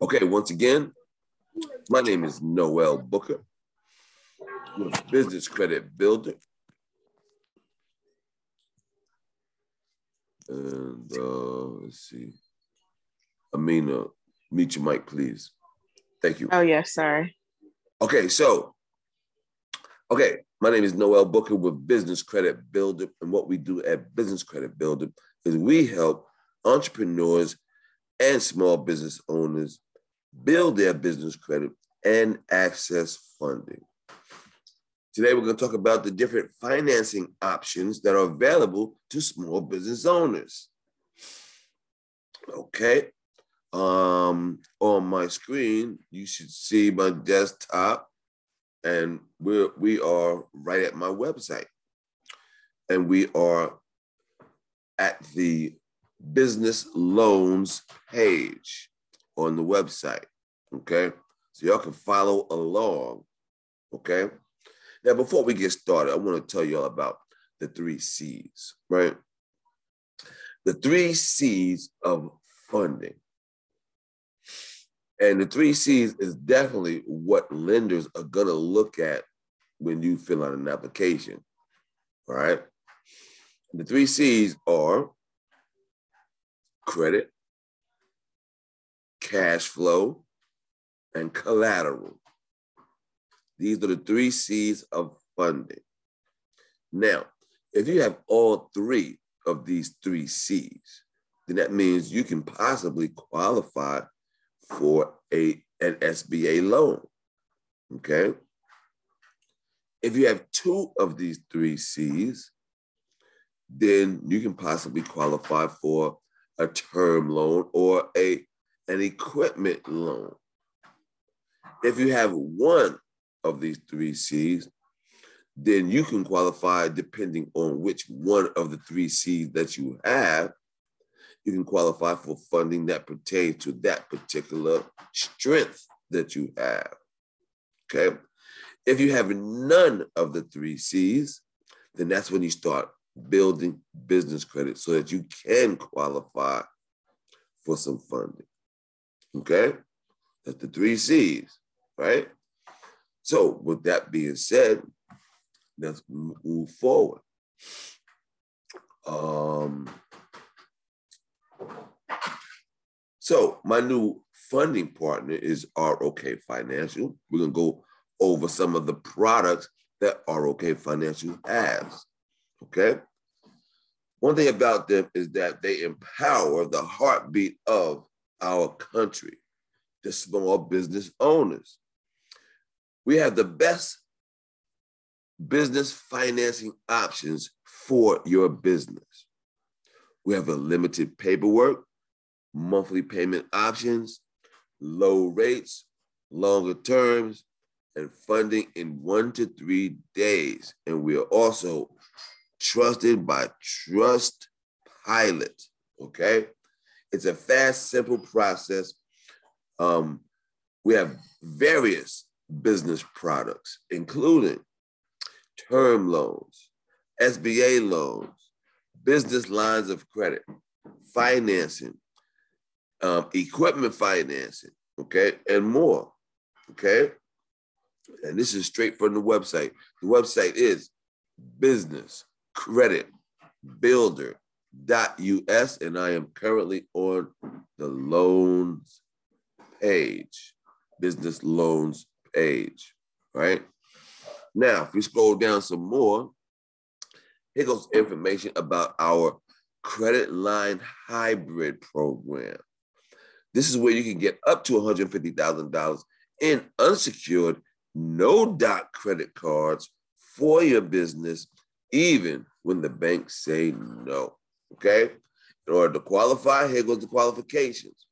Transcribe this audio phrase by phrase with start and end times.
[0.00, 0.92] Okay, once again,
[1.88, 3.42] my name is Noel Booker.
[4.74, 6.34] I'm a business credit builder.
[10.48, 12.34] And uh, let's see.
[13.54, 14.04] Amina,
[14.52, 15.50] meet your mic, please.
[16.20, 16.50] Thank you.
[16.52, 17.34] Oh, yes, sorry.
[18.02, 18.74] Okay, so,
[20.10, 23.06] okay, my name is Noel Booker with Business Credit Builder.
[23.22, 25.08] And what we do at Business Credit Builder
[25.46, 26.26] is we help
[26.66, 27.56] entrepreneurs
[28.20, 29.80] and small business owners
[30.44, 31.70] build their business credit
[32.04, 33.82] and access funding.
[35.14, 39.60] Today, we're going to talk about the different financing options that are available to small
[39.60, 40.68] business owners.
[42.54, 43.08] Okay.
[43.72, 48.08] Um, on my screen, you should see my desktop,
[48.84, 51.66] and we're we are right at my website.
[52.88, 53.74] And we are
[54.98, 55.74] at the
[56.32, 58.90] business loans page
[59.36, 60.24] on the website.
[60.74, 61.12] Okay.
[61.52, 63.24] So y'all can follow along.
[63.94, 64.28] Okay.
[65.04, 67.18] Now, before we get started, I want to tell you all about
[67.60, 69.16] the three C's, right?
[70.64, 72.30] The three C's of
[72.68, 73.14] funding.
[75.20, 79.22] And the three C's is definitely what lenders are going to look at
[79.78, 81.42] when you fill out an application.
[82.28, 82.60] Right.
[83.72, 85.10] The three C's are
[86.84, 87.30] credit,
[89.26, 90.22] cash flow,
[91.14, 92.20] and collateral.
[93.58, 95.80] These are the three C's of funding.
[96.92, 97.24] Now,
[97.72, 101.02] if you have all three of these three C's,
[101.46, 104.00] then that means you can possibly qualify
[104.68, 107.00] for a, an SBA loan.
[107.96, 108.34] Okay.
[110.02, 112.50] If you have two of these three C's,
[113.68, 116.18] then you can possibly qualify for
[116.58, 118.46] a term loan or a,
[118.88, 120.34] an equipment loan.
[121.82, 122.98] If you have one
[123.44, 124.68] of these three C's,
[125.56, 130.52] then you can qualify depending on which one of the three C's that you have.
[131.44, 134.82] You can qualify for funding that pertains to that particular
[135.12, 136.92] strength that you have.
[137.94, 138.16] Okay.
[138.84, 141.40] If you have none of the three C's,
[141.94, 142.88] then that's when you start
[143.28, 146.62] building business credit so that you can qualify
[147.64, 148.46] for some funding.
[149.36, 149.74] Okay?
[150.44, 151.58] That's the three C's,
[151.98, 152.28] right?
[153.22, 154.82] So, with that being said,
[155.78, 157.20] let's move forward.
[159.06, 159.88] Um,
[163.18, 167.16] so, my new funding partner is ROK Financial.
[167.30, 167.84] We're going to go
[168.20, 169.68] over some of the products
[170.00, 172.04] that ROK Financial has.
[172.62, 173.00] Okay.
[174.20, 178.04] One thing about them is that they empower the heartbeat of
[178.40, 179.38] our country,
[180.02, 181.78] the small business owners.
[183.04, 183.98] We have the best
[185.48, 189.26] business financing options for your business.
[190.24, 191.84] We have a limited paperwork,
[192.52, 194.20] monthly payment options,
[194.80, 195.84] low rates,
[196.30, 197.44] longer terms,
[197.94, 200.74] and funding in one to three days.
[200.86, 201.90] And we are also
[202.60, 204.48] trusted by Trust
[205.06, 205.62] Pilot.
[206.00, 206.46] Okay.
[207.12, 208.94] It's a fast, simple process.
[209.78, 210.20] Um,
[210.84, 212.24] we have various
[212.62, 214.60] business products, including
[215.68, 216.70] term loans,
[217.20, 218.50] SBA loans,
[219.04, 220.42] business lines of credit,
[221.14, 221.96] financing,
[223.02, 226.12] um, equipment financing, okay, and more.
[226.70, 227.12] Okay.
[228.22, 229.72] And this is straight from the website.
[230.02, 230.90] The website is
[231.58, 232.24] business
[232.54, 233.08] credit
[234.84, 237.28] builder.us, and I am currently on
[237.78, 239.00] the loans
[239.80, 240.54] page,
[241.00, 242.94] business loans page,
[243.34, 243.62] right?
[244.54, 246.30] Now, if we scroll down some more,
[247.54, 249.38] here goes information about our
[249.82, 252.56] credit line hybrid program.
[253.54, 256.02] This is where you can get up to $150,000
[256.42, 257.62] in unsecured,
[257.94, 259.90] no doc credit cards
[260.36, 261.46] for your business
[261.92, 264.35] even when the banks say no.
[264.74, 265.10] Okay?
[265.66, 268.06] In order to qualify, here goes the qualifications.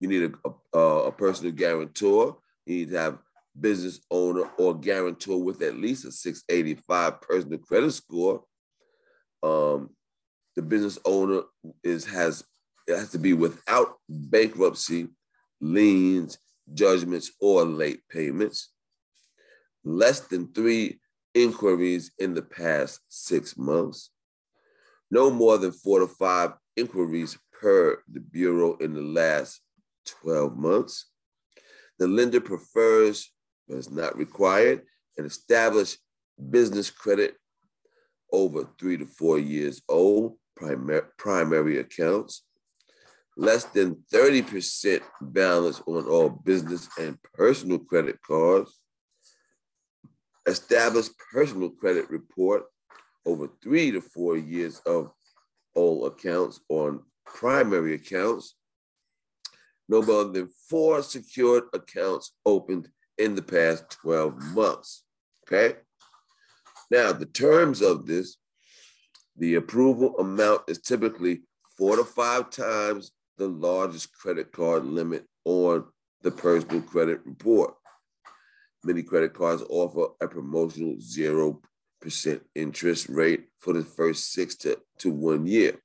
[0.00, 2.38] You need a, a, a personal guarantor.
[2.66, 3.18] You need to have
[3.58, 8.44] business owner or guarantor with at least a 685 personal credit score.
[9.42, 9.90] Um,
[10.56, 11.42] the business owner
[11.82, 12.44] is has
[12.86, 15.08] it has to be without bankruptcy,
[15.60, 16.38] liens,
[16.74, 18.72] judgments, or late payments.
[19.84, 21.00] Less than three
[21.34, 24.10] inquiries in the past six months,
[25.12, 29.60] no more than four to five inquiries per the Bureau in the last
[30.22, 31.10] 12 months.
[31.98, 33.30] The lender prefers,
[33.68, 34.80] but is not required,
[35.18, 35.98] an established
[36.50, 37.34] business credit
[38.32, 42.44] over three to four years old, primary, primary accounts,
[43.36, 48.80] less than 30% balance on all business and personal credit cards,
[50.46, 52.64] established personal credit report
[53.24, 55.12] over three to four years of
[55.74, 58.54] old accounts on primary accounts,
[59.88, 62.88] no more than four secured accounts opened
[63.18, 65.04] in the past 12 months.
[65.46, 65.76] Okay.
[66.90, 68.36] Now, the terms of this,
[69.36, 71.42] the approval amount is typically
[71.76, 75.84] four to five times the largest credit card limit on
[76.22, 77.74] the personal credit report.
[78.84, 81.58] Many credit cards offer a promotional 0%
[82.54, 85.78] interest rate for the first six to, to one year.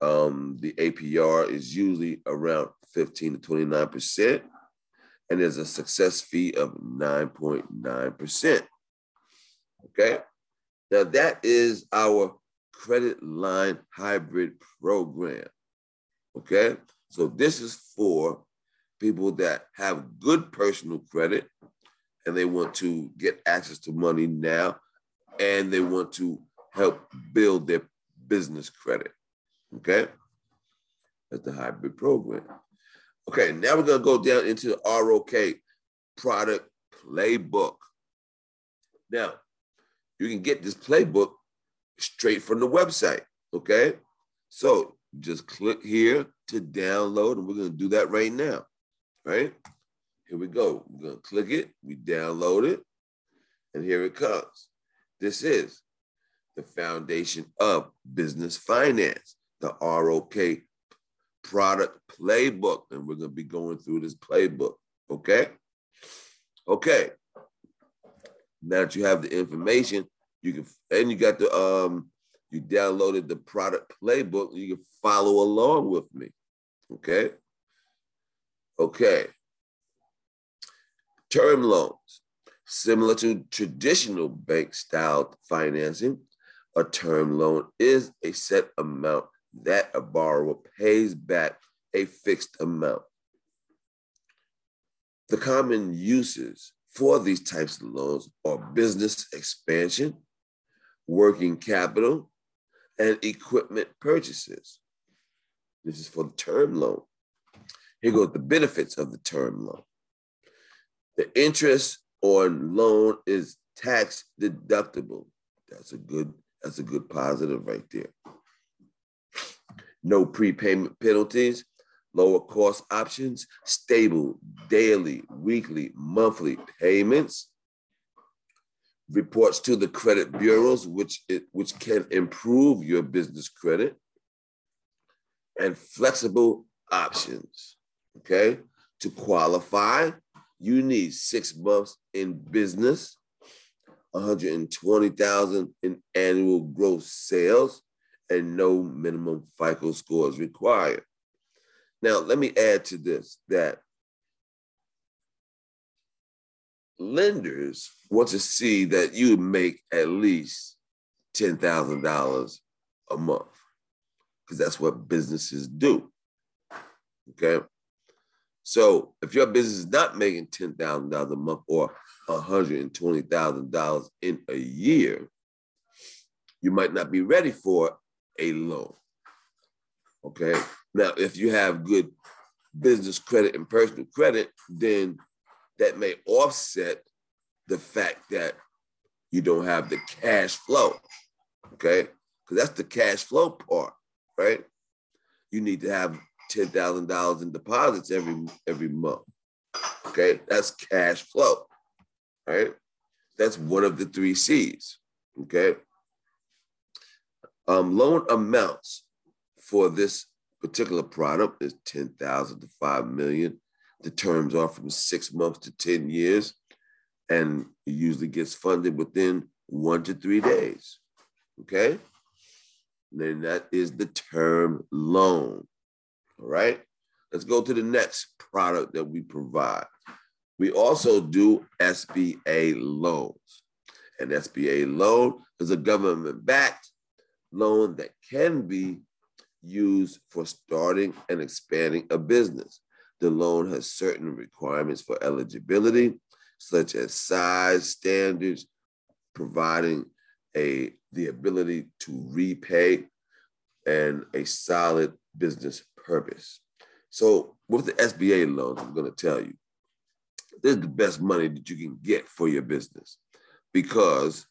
[0.00, 4.42] Um, the APR is usually around 15 to 29%,
[5.30, 8.62] and there's a success fee of 9.9%.
[9.86, 10.18] Okay,
[10.90, 12.36] now that is our
[12.72, 15.46] credit line hybrid program.
[16.36, 16.76] Okay,
[17.08, 18.42] so this is for
[19.00, 21.48] people that have good personal credit
[22.26, 24.76] and they want to get access to money now
[25.40, 26.40] and they want to
[26.72, 27.82] help build their
[28.26, 29.12] business credit.
[29.76, 30.06] Okay,
[31.30, 32.42] that's the hybrid program.
[33.28, 35.56] Okay, now we're gonna go down into the ROK
[36.16, 36.68] product
[37.04, 37.76] playbook.
[39.10, 39.34] Now,
[40.18, 41.32] you can get this playbook
[41.98, 43.22] straight from the website.
[43.54, 43.94] Okay,
[44.48, 48.66] so just click here to download, and we're gonna do that right now.
[49.24, 49.54] Right?
[50.28, 50.84] Here we go.
[50.88, 52.80] We're gonna click it, we download it,
[53.74, 54.68] and here it comes.
[55.20, 55.80] This is
[56.56, 60.62] the foundation of business finance, the ROK
[61.44, 62.82] product playbook.
[62.90, 64.74] And we're gonna be going through this playbook.
[65.10, 65.48] Okay?
[66.66, 67.10] Okay.
[68.62, 70.06] Now that you have the information,
[70.42, 72.10] you can and you got the um
[72.50, 76.30] you downloaded the product playbook, you can follow along with me.
[76.92, 77.30] Okay.
[78.78, 79.26] Okay.
[81.36, 82.22] Term loans,
[82.64, 86.20] similar to traditional bank style financing,
[86.74, 89.26] a term loan is a set amount
[89.62, 91.58] that a borrower pays back
[91.92, 93.02] a fixed amount.
[95.28, 100.14] The common uses for these types of loans are business expansion,
[101.06, 102.30] working capital,
[102.98, 104.78] and equipment purchases.
[105.84, 107.02] This is for the term loan.
[108.00, 109.82] Here goes the benefits of the term loan.
[111.16, 115.26] The interest on loan is tax deductible.
[115.68, 116.32] That's a good,
[116.62, 118.10] that's a good positive right there.
[120.02, 121.64] No prepayment penalties,
[122.14, 127.50] lower cost options, stable daily, weekly, monthly payments,
[129.10, 133.96] reports to the credit bureaus, which it, which can improve your business credit,
[135.60, 137.76] and flexible options.
[138.18, 138.58] Okay,
[139.00, 140.10] to qualify,
[140.58, 143.18] you need six months in business,
[144.12, 147.82] 120,000 in annual gross sales,
[148.30, 151.02] and no minimum FICO scores required.
[152.02, 153.78] Now, let me add to this that
[156.98, 160.76] lenders want to see that you make at least
[161.36, 162.58] $10,000
[163.10, 163.42] a month
[164.44, 166.10] because that's what businesses do.
[167.30, 167.64] Okay.
[168.68, 171.94] So if your business is not making $10,000 a month or
[172.28, 175.30] $120,000 in a year,
[176.60, 177.96] you might not be ready for
[178.40, 178.92] a loan.
[180.24, 180.60] Okay.
[180.92, 182.10] Now, if you have good
[182.76, 185.18] business credit and personal credit, then
[185.78, 187.04] that may offset
[187.68, 188.54] the fact that
[189.30, 190.96] you don't have the cash flow.
[191.74, 192.08] Okay.
[192.42, 193.94] Because that's the cash flow part,
[194.36, 194.64] right?
[195.52, 196.18] You need to have
[196.56, 199.22] ten thousand dollars in deposits every every month.
[200.06, 201.66] Okay, that's cash flow.
[202.46, 202.72] Right?
[203.36, 204.98] That's one of the three C's.
[205.42, 205.74] Okay.
[207.68, 209.04] Um, loan amounts
[209.60, 210.26] for this
[210.60, 213.60] particular product is 10,000 to 5 million.
[214.02, 216.54] The terms are from six months to 10 years,
[217.28, 220.98] and it usually gets funded within one to three days.
[221.62, 221.98] Okay?
[223.10, 225.66] Then that is the term loan.
[226.40, 226.80] All right?
[227.32, 229.86] Let's go to the next product that we provide.
[230.58, 233.62] We also do SBA loans.
[234.18, 236.90] An SBA loan is a government backed
[237.52, 239.00] loan that can be
[239.62, 242.80] used for starting and expanding a business.
[243.20, 246.14] The loan has certain requirements for eligibility,
[246.58, 248.66] such as size standards,
[249.34, 250.06] providing
[250.56, 253.04] a the ability to repay
[253.86, 256.60] and a solid business purpose.
[257.10, 259.54] So with the SBA loans, I'm going to tell you,
[260.62, 263.18] this is the best money that you can get for your business
[263.72, 264.46] because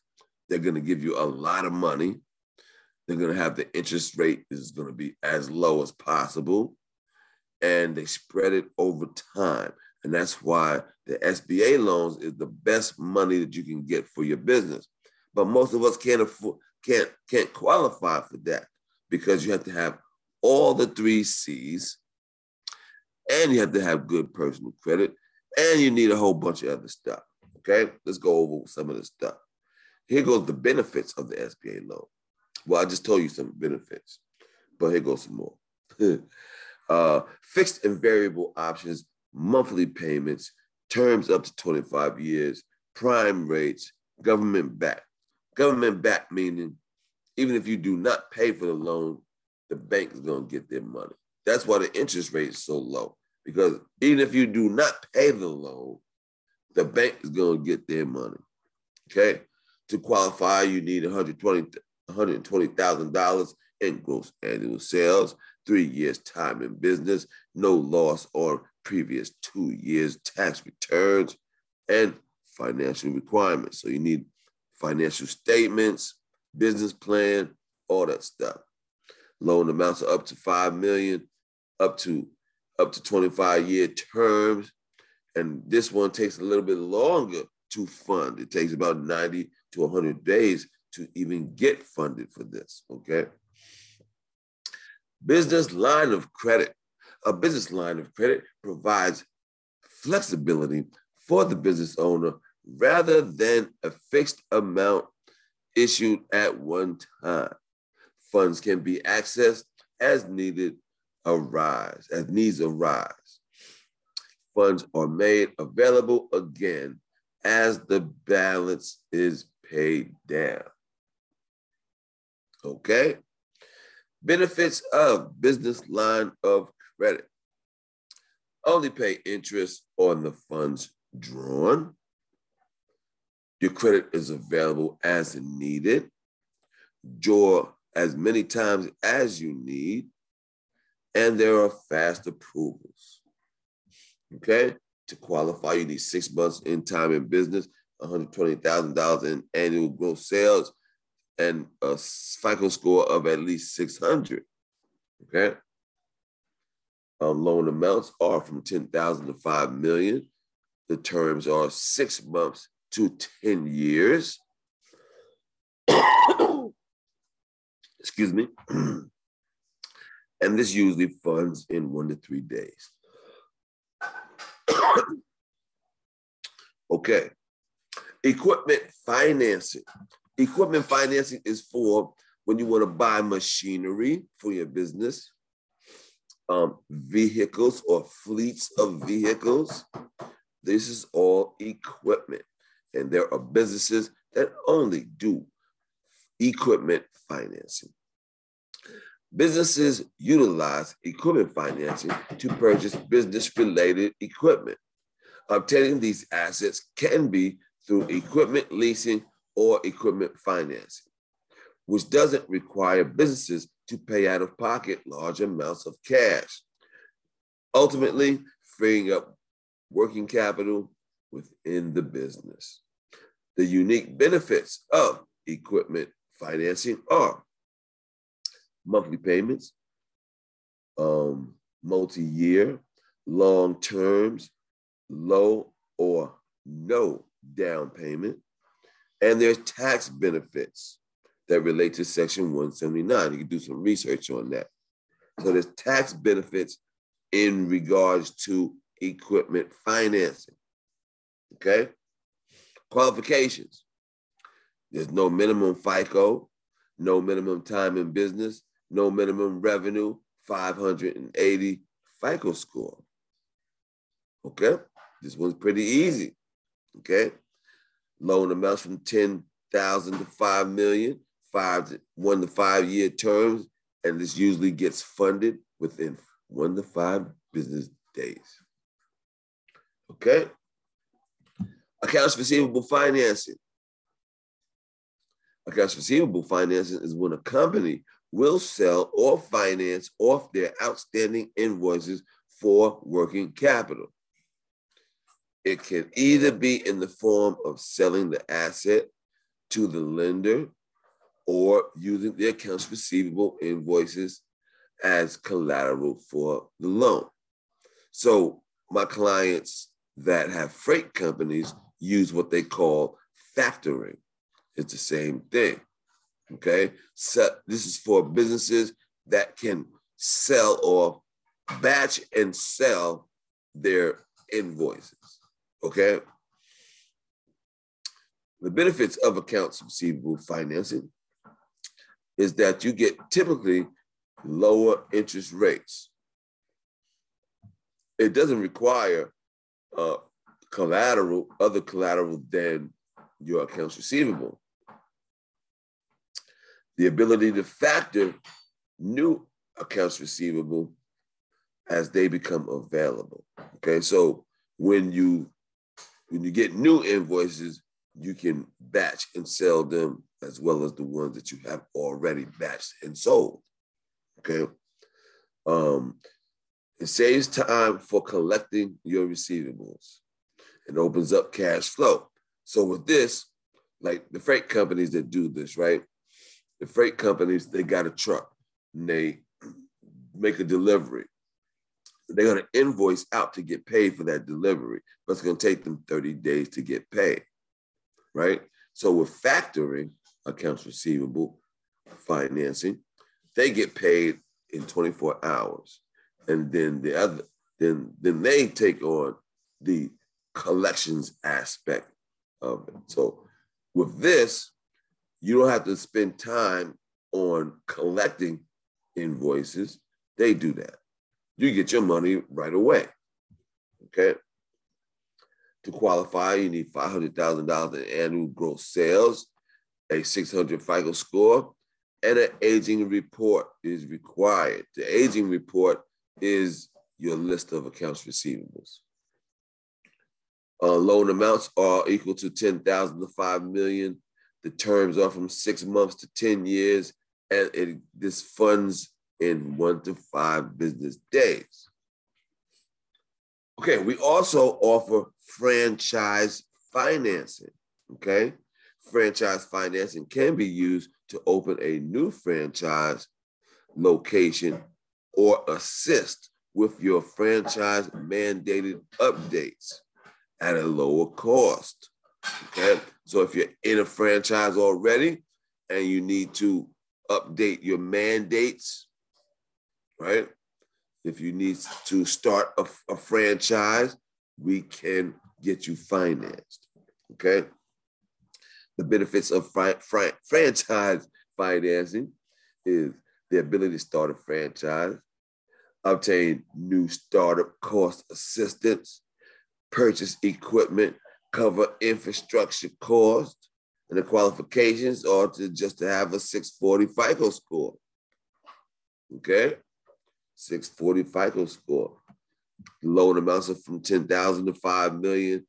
[0.49, 2.15] they're going to give you a lot of money.
[3.07, 6.75] They're going to have the interest rate is going to be as low as possible
[7.61, 9.71] and they spread it over time.
[10.03, 14.23] And that's why the SBA loans is the best money that you can get for
[14.23, 14.87] your business.
[15.33, 18.65] But most of us can't afford, can't can't qualify for that
[19.09, 19.97] because you have to have
[20.45, 21.97] all the three C's,
[23.31, 25.13] and you have to have good personal credit,
[25.57, 27.21] and you need a whole bunch of other stuff.
[27.57, 29.35] Okay, let's go over some of the stuff.
[30.07, 32.05] Here goes the benefits of the SBA loan.
[32.67, 34.19] Well, I just told you some benefits,
[34.79, 35.55] but here goes some more.
[36.89, 40.51] uh, fixed and variable options, monthly payments,
[40.89, 45.01] terms up to 25 years, prime rates, government backed.
[45.55, 46.75] Government backed meaning
[47.37, 49.19] even if you do not pay for the loan,
[49.69, 51.13] the bank is going to get their money.
[51.45, 55.31] That's why the interest rate is so low because even if you do not pay
[55.31, 55.99] the loan,
[56.73, 58.37] the bank is going to get their money.
[59.11, 59.41] Okay.
[59.89, 61.79] To qualify, you need 120
[62.09, 69.71] $120,000 in gross annual sales, three years time in business, no loss on previous two
[69.71, 71.35] years tax returns,
[71.89, 72.13] and
[72.45, 73.81] financial requirements.
[73.81, 74.25] So you need
[74.79, 76.15] financial statements,
[76.55, 77.49] business plan,
[77.87, 78.57] all that stuff.
[79.39, 81.27] Loan amounts are up to five million,
[81.79, 82.27] up to
[82.79, 84.71] up to 25 year terms.
[85.35, 88.39] And this one takes a little bit longer to fund.
[88.39, 93.25] It takes about 90 to 100 days to even get funded for this, okay?
[95.25, 96.73] Business line of credit.
[97.25, 99.25] A business line of credit provides
[99.81, 100.83] flexibility
[101.27, 102.33] for the business owner
[102.65, 105.05] rather than a fixed amount
[105.75, 107.49] issued at one time.
[108.35, 109.63] Funds can be accessed
[109.97, 110.75] as needed
[111.25, 113.39] arise, as needs arise.
[114.53, 116.99] Funds are made available again
[117.45, 120.63] as the balance is paid down.
[122.65, 123.19] Okay?
[124.21, 126.67] Benefits of business line of
[126.99, 127.29] credit.
[128.65, 131.95] Only pay interest on the funds drawn.
[133.61, 136.09] Your credit is available as needed.
[137.19, 140.07] Draw as many times as you need.
[141.13, 143.21] And there are fast approvals.
[144.35, 144.75] Okay?
[145.07, 147.67] To qualify, you need six months in time in business,
[148.01, 150.73] $120,000 in annual gross sales,
[151.37, 154.43] and a FICO score of at least 600.
[155.23, 155.55] Okay.
[157.21, 160.27] Um, loan amounts are from 10,000 to 5 million.
[160.89, 164.39] The terms are six months to 10 years.
[168.05, 168.47] Excuse me.
[168.69, 169.09] and
[170.39, 172.91] this usually funds in one to three days.
[176.91, 177.31] okay.
[178.23, 179.81] Equipment financing.
[180.37, 185.31] Equipment financing is for when you want to buy machinery for your business,
[186.47, 189.83] um, vehicles or fleets of vehicles.
[190.61, 192.43] This is all equipment.
[192.93, 195.47] And there are businesses that only do
[196.39, 197.89] equipment financing.
[199.35, 204.77] Businesses utilize equipment financing to purchase business related equipment.
[205.49, 209.23] Obtaining these assets can be through equipment leasing
[209.55, 211.11] or equipment financing,
[211.85, 216.61] which doesn't require businesses to pay out of pocket large amounts of cash,
[217.73, 218.39] ultimately
[218.77, 219.35] freeing up
[219.91, 220.91] working capital
[221.31, 222.81] within the business.
[223.57, 227.43] The unique benefits of equipment financing are
[228.85, 229.73] monthly payments,
[230.97, 232.79] um, multi-year,
[233.25, 234.49] long terms,
[235.09, 237.25] low or no
[237.55, 238.37] down payment,
[239.21, 240.99] and there's tax benefits
[241.47, 243.31] that relate to Section 179.
[243.31, 244.67] You can do some research on that.
[245.41, 246.77] So there's tax benefits
[247.31, 250.55] in regards to equipment financing.
[251.55, 251.89] Okay?
[252.89, 253.84] Qualifications.
[254.95, 256.49] There's no minimum FICO,
[256.97, 260.15] no minimum time in business, no minimum revenue,
[260.47, 261.81] 580
[262.21, 262.97] FICO score.
[264.45, 264.77] Okay?
[265.21, 266.33] This one's pretty easy.
[266.99, 267.31] Okay?
[268.21, 271.19] loan amounts from 10,000 to 5 million,
[271.51, 273.67] five to, one to five year terms
[274.05, 278.61] and this usually gets funded within one to five business days.
[280.09, 280.45] Okay?
[282.01, 283.55] Accounts receivable financing.
[285.67, 292.21] Accounts receivable financing is when a company will sell or finance off their outstanding invoices
[292.59, 294.07] for working capital.
[295.63, 299.07] It can either be in the form of selling the asset
[299.71, 300.67] to the lender
[301.47, 304.41] or using the accounts receivable invoices
[305.03, 307.25] as collateral for the loan.
[308.11, 313.17] So my clients that have freight companies use what they call
[313.57, 314.17] factoring.
[314.75, 315.79] It's the same thing.
[316.53, 316.91] Okay.
[317.13, 318.93] So this is for businesses
[319.27, 319.85] that can
[320.17, 321.21] sell or
[321.81, 323.27] batch and sell
[323.73, 324.19] their
[324.51, 325.39] invoices.
[325.83, 326.19] Okay.
[328.61, 331.09] The benefits of accounts receivable financing
[332.37, 333.87] is that you get typically
[334.43, 336.09] lower interest rates.
[338.17, 339.33] It doesn't require
[339.97, 340.17] uh,
[340.71, 342.93] collateral, other collateral than
[343.39, 344.59] your accounts receivable.
[346.97, 348.33] The ability to factor
[348.99, 349.47] new
[349.77, 350.91] accounts receivable
[351.89, 353.43] as they become available.
[353.75, 354.45] Okay, so
[354.77, 355.49] when you
[356.29, 357.81] when you get new invoices,
[358.19, 362.45] you can batch and sell them as well as the ones that you have already
[362.45, 363.61] batched and sold.
[364.39, 364.71] Okay.
[365.65, 366.15] Um,
[366.99, 370.19] it saves time for collecting your receivables.
[370.87, 372.29] It opens up cash flow.
[372.63, 373.45] So with this,
[374.01, 376.03] like the freight companies that do this, right?
[376.85, 378.51] The freight companies, they got a truck
[378.93, 379.39] and they
[380.35, 381.25] make a delivery.
[382.29, 385.67] They're going to invoice out to get paid for that delivery, but it's going to
[385.67, 387.43] take them 30 days to get paid,
[388.35, 388.61] right?
[388.93, 390.11] So with factoring,
[390.45, 391.57] accounts receivable
[392.27, 392.99] financing,
[393.55, 396.01] they get paid in 24 hours.
[396.47, 397.43] And then the other,
[397.79, 399.37] then then they take on
[399.81, 400.11] the
[400.53, 402.11] collections aspect
[402.61, 402.95] of it.
[403.07, 403.47] So
[403.95, 404.69] with this,
[405.45, 406.97] you don't have to spend time
[407.31, 408.61] on collecting
[409.15, 409.99] invoices.
[410.39, 410.95] They do that.
[411.55, 413.05] You get your money right away.
[414.05, 414.39] Okay.
[415.83, 419.45] To qualify, you need $500,000 in annual gross sales,
[420.09, 421.73] a 600 FICO score,
[422.23, 424.85] and an aging report is required.
[424.95, 426.01] The aging report
[426.41, 428.97] is your list of accounts receivables.
[430.81, 434.17] Uh, loan amounts are equal to 10,000 to 5 million.
[434.65, 437.13] The terms are from six months to 10 years,
[437.51, 441.87] and it, this funds in one to five business days.
[443.79, 447.69] Okay, we also offer franchise financing.
[448.13, 448.53] Okay,
[449.11, 453.27] franchise financing can be used to open a new franchise
[453.95, 454.81] location
[455.33, 459.99] or assist with your franchise mandated updates
[460.59, 462.09] at a lower cost.
[462.67, 462.99] Okay.
[463.25, 465.43] So if you're in a franchise already
[465.89, 466.87] and you need to
[467.29, 469.07] update your mandates,
[470.19, 470.47] right?
[471.23, 474.15] If you need to start a, a franchise,
[474.61, 476.87] we can get you financed.
[477.33, 477.67] Okay.
[478.97, 481.27] The benefits of franchise
[481.57, 482.31] financing
[482.85, 483.11] is
[483.49, 485.15] the ability to start a franchise,
[486.03, 489.21] obtain new startup cost assistance,
[489.91, 491.15] purchase equipment,
[491.55, 493.69] cover infrastructure cost,
[494.09, 497.95] and the qualifications are to just to have a 640 FICO score.
[499.37, 499.75] Okay?
[500.55, 502.17] 640 FICO score.
[503.01, 505.65] loan amounts are from 10,000 to 5 million.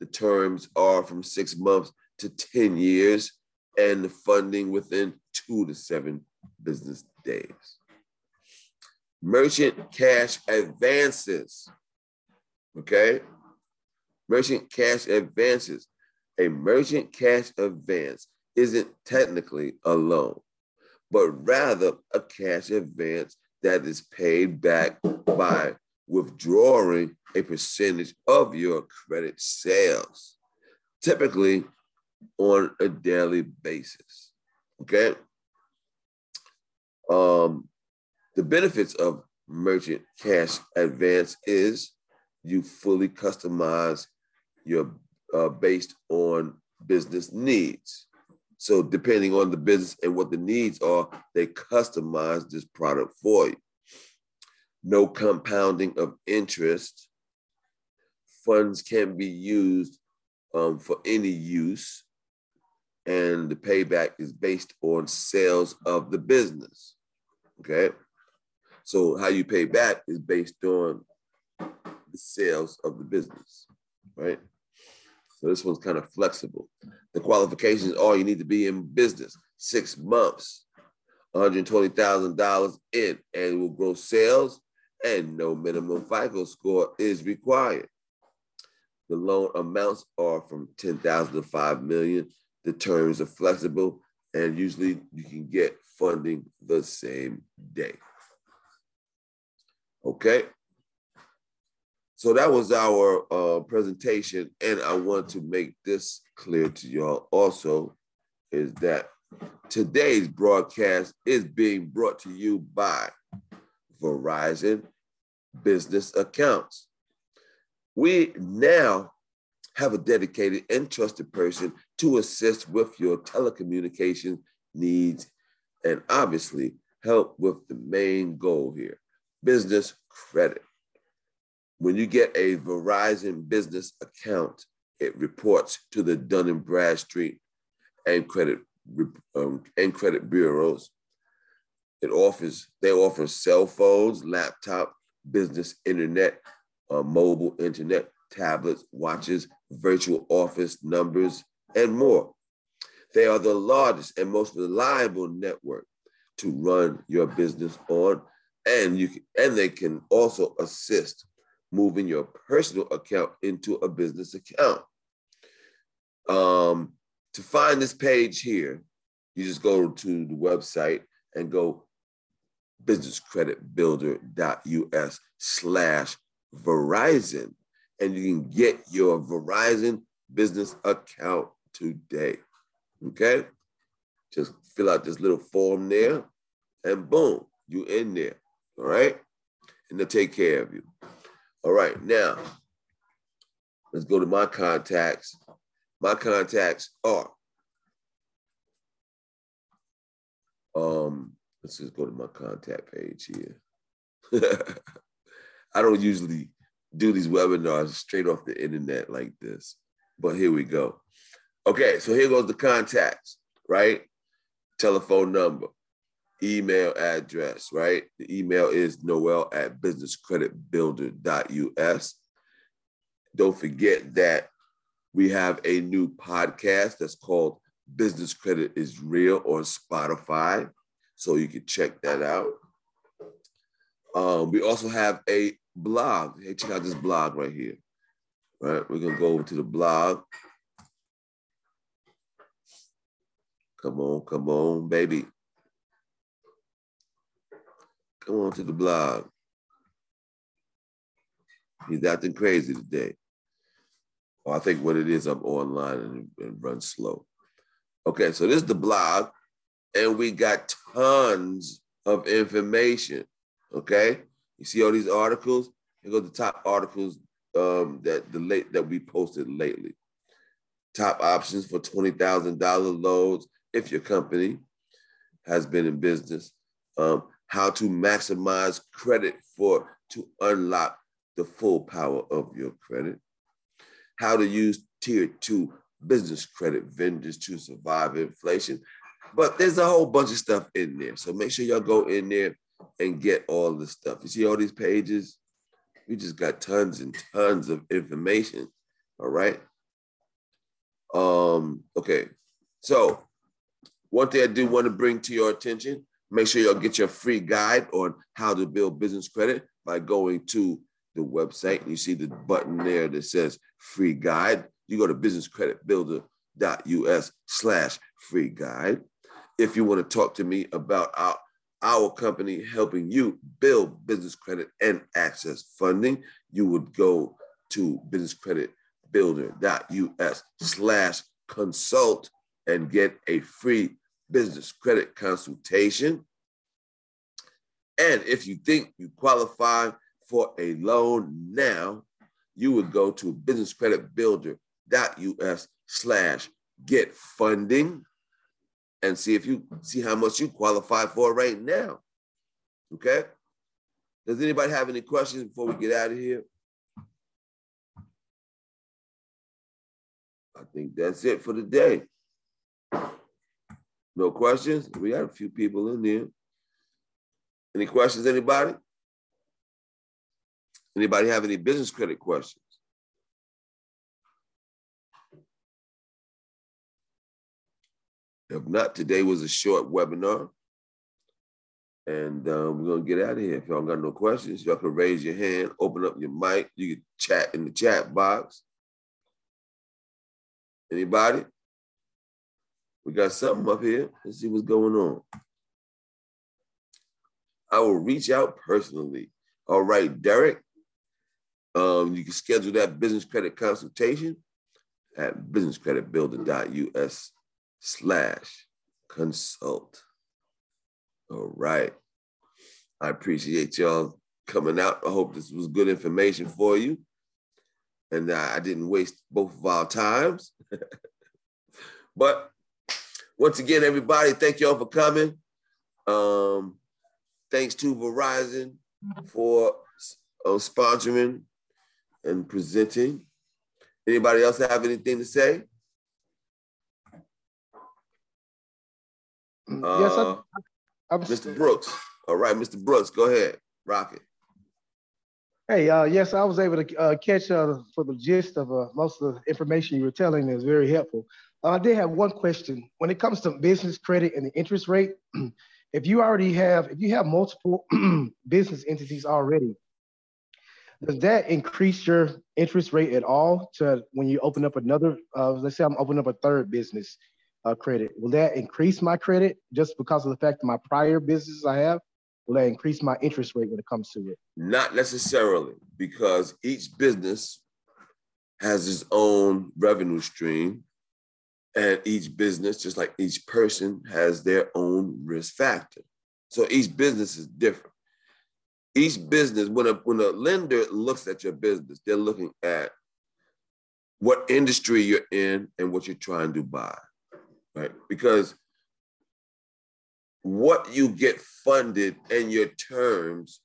[0.00, 3.32] The terms are from six months to 10 years,
[3.78, 6.24] and the funding within two to seven
[6.60, 7.76] business days.
[9.22, 11.68] Merchant cash advances.
[12.76, 13.20] Okay?
[14.28, 15.86] Merchant cash advances.
[16.38, 20.40] A merchant cash advance isn't technically a loan,
[21.10, 25.74] but rather a cash advance that is paid back by
[26.06, 30.36] withdrawing a percentage of your credit sales,
[31.02, 31.64] typically
[32.38, 34.32] on a daily basis.
[34.82, 35.14] Okay.
[37.10, 37.68] Um,
[38.36, 41.92] the benefits of merchant cash advance is
[42.44, 44.06] you fully customize
[44.68, 44.94] your
[45.34, 46.54] uh, based on
[46.86, 48.06] business needs.
[48.58, 53.48] So depending on the business and what the needs are, they customize this product for
[53.48, 53.56] you.
[54.82, 57.08] No compounding of interest.
[58.44, 59.98] Funds can be used
[60.54, 62.04] um, for any use
[63.08, 66.94] and the payback is based on sales of the business.
[67.60, 67.94] Okay.
[68.84, 71.04] So how you pay back is based on
[71.58, 73.66] the sales of the business,
[74.16, 74.40] right?
[75.38, 76.68] So this one's kind of flexible.
[77.14, 80.66] The qualifications are you need to be in business six months,
[81.34, 84.60] $120,000 in annual gross sales,
[85.04, 87.88] and no minimum FICO score is required.
[89.08, 92.28] The loan amounts are from 10,000 to 5 million.
[92.64, 94.02] The terms are flexible
[94.34, 97.94] and usually you can get funding the same day.
[100.04, 100.44] Okay.
[102.18, 104.50] So that was our uh, presentation.
[104.60, 107.94] And I want to make this clear to y'all also
[108.50, 109.08] is that
[109.68, 113.08] today's broadcast is being brought to you by
[114.02, 114.82] Verizon
[115.62, 116.88] Business Accounts.
[117.94, 119.12] We now
[119.76, 124.40] have a dedicated and trusted person to assist with your telecommunication
[124.74, 125.30] needs
[125.84, 128.98] and obviously help with the main goal here
[129.44, 130.62] business credit.
[131.78, 134.64] When you get a Verizon business account,
[134.98, 137.38] it reports to the Dun and Bradstreet
[138.06, 138.58] and credit
[139.36, 140.90] um, and credit bureaus.
[142.02, 144.94] It offers they offer cell phones, laptop,
[145.30, 146.40] business internet,
[146.90, 151.44] uh, mobile internet, tablets, watches, virtual office numbers,
[151.76, 152.32] and more.
[153.14, 155.86] They are the largest and most reliable network
[156.38, 158.22] to run your business on,
[158.66, 161.26] and you can, and they can also assist
[161.70, 164.82] moving your personal account into a business account.
[166.28, 166.94] Um,
[167.34, 168.82] to find this page here,
[169.34, 171.02] you just go to the website
[171.34, 171.84] and go
[172.84, 176.16] businesscreditbuilder.us slash
[176.54, 177.54] Verizon
[178.00, 180.02] and you can get your Verizon
[180.32, 182.36] business account today.
[183.06, 183.44] Okay?
[184.32, 186.24] Just fill out this little form there,
[186.84, 188.36] and boom, you're in there.
[188.78, 189.18] All right?
[189.90, 190.82] And they'll take care of you.
[191.64, 192.38] All right, now
[193.92, 195.36] let's go to my contacts.
[196.00, 197.30] My contacts are
[200.76, 203.60] um, let's just go to my contact page here.
[205.74, 206.48] I don't usually
[206.96, 209.76] do these webinars straight off the internet like this.
[210.18, 211.00] But here we go.
[211.66, 214.02] Okay, so here goes the contacts, right?
[214.78, 215.66] Telephone number,
[216.42, 218.04] email address, right?
[218.18, 222.14] The email is noel at businesscreditbuilder.us.
[223.34, 224.50] Don't forget that
[225.12, 227.58] we have a new podcast that's called
[227.94, 230.70] Business Credit is Real on Spotify.
[231.16, 232.52] So you can check that out.
[234.14, 236.42] Um, we also have a blog.
[236.42, 237.76] Hey, check out this blog right here.
[238.60, 240.22] Right, we're gonna go over to the blog.
[243.80, 245.24] Come on, come on, baby.
[248.28, 249.24] Come on to the blog.
[251.88, 253.14] He's acting crazy today.
[254.44, 257.24] Well, I think what it is, I'm online and, and run slow.
[258.06, 259.30] Okay, so this is the blog,
[259.96, 263.24] and we got tons of information.
[263.74, 264.18] Okay,
[264.58, 265.70] you see all these articles?
[266.02, 267.18] Here go the top articles
[267.56, 269.94] um, that the late that we posted lately.
[270.94, 274.58] Top options for twenty thousand dollar loads if your company
[275.46, 276.52] has been in business.
[276.98, 280.98] Um, how to maximize credit for to unlock
[281.36, 283.18] the full power of your credit.
[284.18, 285.72] How to use tier two
[286.06, 288.80] business credit vendors to survive inflation.
[289.34, 291.16] But there's a whole bunch of stuff in there.
[291.16, 292.56] So make sure y'all go in there
[292.98, 294.18] and get all the stuff.
[294.22, 295.38] You see all these pages?
[296.08, 298.68] We just got tons and tons of information.
[299.18, 299.60] All right.
[301.14, 302.28] Um, okay.
[302.80, 303.22] So
[304.10, 307.08] one thing I do want to bring to your attention, make sure y'all get your
[307.08, 310.80] free guide on how to build business credit by going to
[311.14, 311.86] the website.
[311.88, 314.64] You see the button there that says free guide.
[314.86, 319.02] You go to businesscreditbuilder.us slash free guide.
[319.58, 321.36] If you want to talk to me about our
[321.80, 327.36] our company helping you build business credit and access funding, you would go
[327.70, 332.30] to businesscreditbuilder.us slash consult
[332.66, 333.97] and get a free
[334.30, 336.24] business credit consultation.
[337.98, 339.90] And if you think you qualify
[340.28, 342.02] for a loan now,
[342.54, 346.50] you would go to businesscreditbuilder.us slash
[346.84, 348.04] get funding
[349.02, 351.98] and see if you see how much you qualify for right now.
[352.92, 353.24] Okay?
[354.26, 356.44] Does anybody have any questions before we get out of here?
[360.56, 362.02] I think that's it for the day.
[364.18, 364.90] No questions?
[364.98, 366.26] We got a few people in there.
[367.72, 368.74] Any questions, anybody?
[370.96, 372.64] Anybody have any business credit questions?
[378.50, 380.48] If not, today was a short webinar.
[382.08, 383.58] And um, we're gonna get out of here.
[383.58, 386.70] If y'all got no questions, y'all can raise your hand, open up your mic.
[386.74, 388.64] You can chat in the chat box.
[390.90, 391.44] Anybody?
[393.08, 394.10] We got something up here.
[394.22, 395.22] Let's see what's going on.
[397.70, 399.30] I will reach out personally.
[399.66, 400.58] All right, Derek.
[401.74, 404.36] Um, you can schedule that business credit consultation
[405.16, 407.32] at businesscreditbuilder.us
[407.80, 408.66] slash
[409.08, 410.02] consult.
[411.30, 411.94] All right.
[413.00, 415.00] I appreciate y'all coming out.
[415.06, 416.98] I hope this was good information for you.
[418.10, 420.52] And I didn't waste both of our times.
[422.14, 422.52] but
[423.38, 425.38] once again, everybody, thank y'all for coming.
[426.06, 426.76] Um,
[427.50, 428.74] thanks to Verizon
[429.26, 429.76] for
[430.44, 431.42] uh, sponsoring
[432.24, 433.22] and presenting.
[434.06, 435.62] Anybody else have anything to say?
[439.68, 440.38] yes, I,
[441.10, 441.54] uh, Mr.
[441.54, 441.94] Brooks.
[442.26, 442.82] All right, Mr.
[442.82, 443.58] Brooks, go ahead.
[443.86, 444.22] Rock it.
[445.68, 448.86] Hey, uh, yes, I was able to uh, catch uh, for the gist of uh,
[448.94, 451.26] most of the information you were telling is very helpful.
[451.64, 452.88] Uh, I did have one question.
[452.98, 455.12] When it comes to business credit and the interest rate,
[455.92, 457.84] if you already have, if you have multiple
[458.48, 459.74] business entities already,
[461.04, 465.52] does that increase your interest rate at all to when you open up another, uh,
[465.52, 467.16] let's say I'm opening up a third business
[467.64, 471.20] uh, credit, will that increase my credit just because of the fact that my prior
[471.20, 472.00] businesses I have?
[472.46, 474.38] Will that increase my interest rate when it comes to it?
[474.56, 477.60] Not necessarily, because each business
[478.60, 480.82] has its own revenue stream,
[481.78, 486.02] and each business, just like each person, has their own risk factor.
[486.48, 487.92] So each business is different
[488.98, 492.90] each business, when a when a lender looks at your business, they're looking at
[494.18, 496.96] what industry you're in and what you're trying to buy,
[497.74, 497.92] right?
[498.08, 498.54] Because
[500.42, 503.60] what you get funded and your terms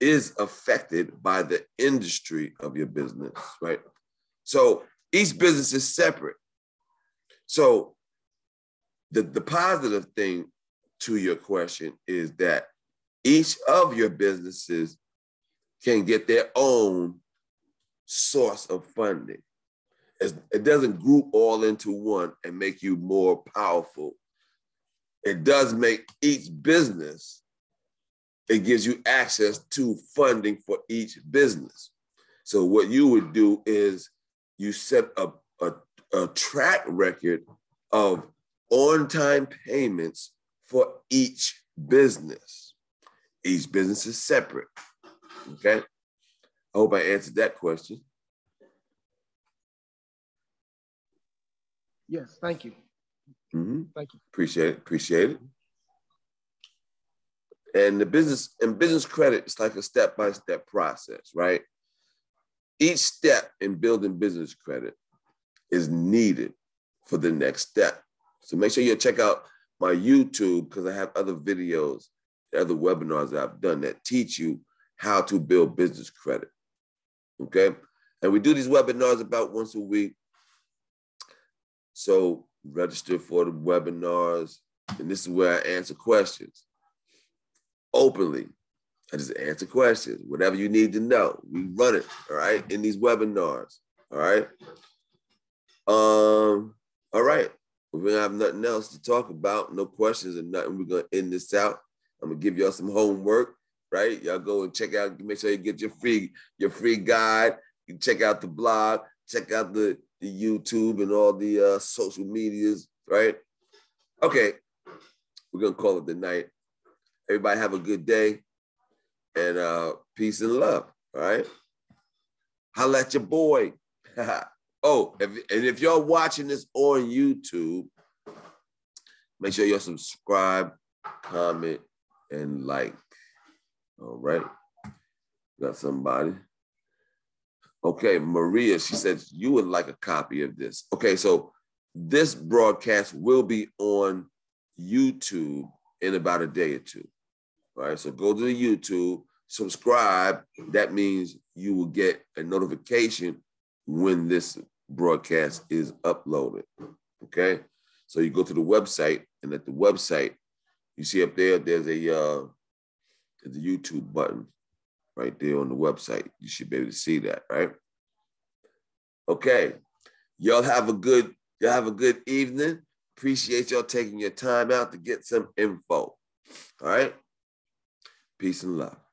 [0.00, 3.80] is affected by the industry of your business, right?
[4.44, 6.36] So each business is separate.
[7.48, 7.94] So
[9.10, 10.46] the, the positive thing
[11.00, 12.66] to your question is that
[13.24, 14.98] each of your businesses
[15.82, 17.20] can get their own
[18.04, 19.42] source of funding.
[20.20, 24.12] It doesn't group all into one and make you more powerful.
[25.22, 27.42] It does make each business,
[28.48, 31.90] it gives you access to funding for each business.
[32.44, 34.10] So, what you would do is
[34.56, 35.72] you set up a,
[36.12, 37.42] a track record
[37.92, 38.22] of
[38.70, 40.32] on time payments
[40.66, 42.74] for each business.
[43.44, 44.68] Each business is separate.
[45.54, 45.78] Okay.
[46.74, 48.00] I hope I answered that question.
[52.08, 52.72] Yes, thank you.
[53.54, 53.82] Mm-hmm.
[53.94, 54.20] Thank you.
[54.32, 54.78] Appreciate it.
[54.78, 55.38] Appreciate it.
[57.74, 61.60] And the business and business credit is like a step by step process, right?
[62.78, 64.94] Each step in building business credit
[65.70, 66.52] is needed
[67.06, 68.02] for the next step.
[68.40, 69.44] So make sure you check out
[69.80, 72.04] my YouTube because I have other videos
[72.56, 74.60] other webinars that I've done that teach you
[74.96, 76.48] how to build business credit.
[77.42, 77.74] Okay.
[78.22, 80.14] And we do these webinars about once a week.
[81.92, 84.56] So register for the webinars.
[84.98, 86.64] And this is where I answer questions
[87.92, 88.48] openly.
[89.12, 91.40] I just answer questions, whatever you need to know.
[91.50, 93.78] We run it, all right, in these webinars.
[94.12, 94.46] All right.
[95.88, 96.74] Um,
[97.14, 97.50] all right.
[97.92, 100.76] We don't have nothing else to talk about, no questions or nothing.
[100.78, 101.78] We're gonna end this out.
[102.22, 103.56] I'm gonna give y'all some homework,
[103.90, 104.22] right?
[104.22, 107.56] Y'all go and check out, make sure you get your free, your free guide.
[107.86, 112.26] You check out the blog, check out the, the YouTube and all the uh, social
[112.26, 113.36] medias, right?
[114.22, 114.52] Okay,
[115.50, 116.48] we're gonna call it the night.
[117.30, 118.40] Everybody have a good day
[119.34, 120.92] and uh, peace and love.
[121.14, 121.46] All right.
[122.74, 123.72] Holla at your boy.
[124.82, 127.86] oh, if, and if y'all watching this on YouTube,
[129.40, 130.72] make sure you subscribe,
[131.22, 131.80] comment,
[132.30, 132.94] and like.
[134.00, 134.44] All right.
[135.60, 136.34] Got somebody.
[137.84, 140.84] Okay, Maria, she said you would like a copy of this.
[140.92, 141.52] Okay, so
[141.94, 144.26] this broadcast will be on
[144.80, 145.68] YouTube
[146.00, 147.06] in about a day or two.
[147.76, 150.42] All right, so go to the YouTube, subscribe.
[150.70, 153.42] That means you will get a notification
[153.88, 156.62] when this broadcast is uploaded.
[157.24, 157.60] Okay,
[158.06, 160.34] so you go to the website, and at the website,
[160.96, 162.46] you see up there, there's a uh,
[163.42, 164.46] There's a YouTube button
[165.16, 166.26] right there on the website.
[166.40, 167.72] You should be able to see that, right?
[169.28, 169.74] Okay.
[170.38, 172.82] Y'all have a good, y'all have a good evening.
[173.16, 176.16] Appreciate y'all taking your time out to get some info.
[176.82, 177.14] All right.
[178.38, 179.07] Peace and love.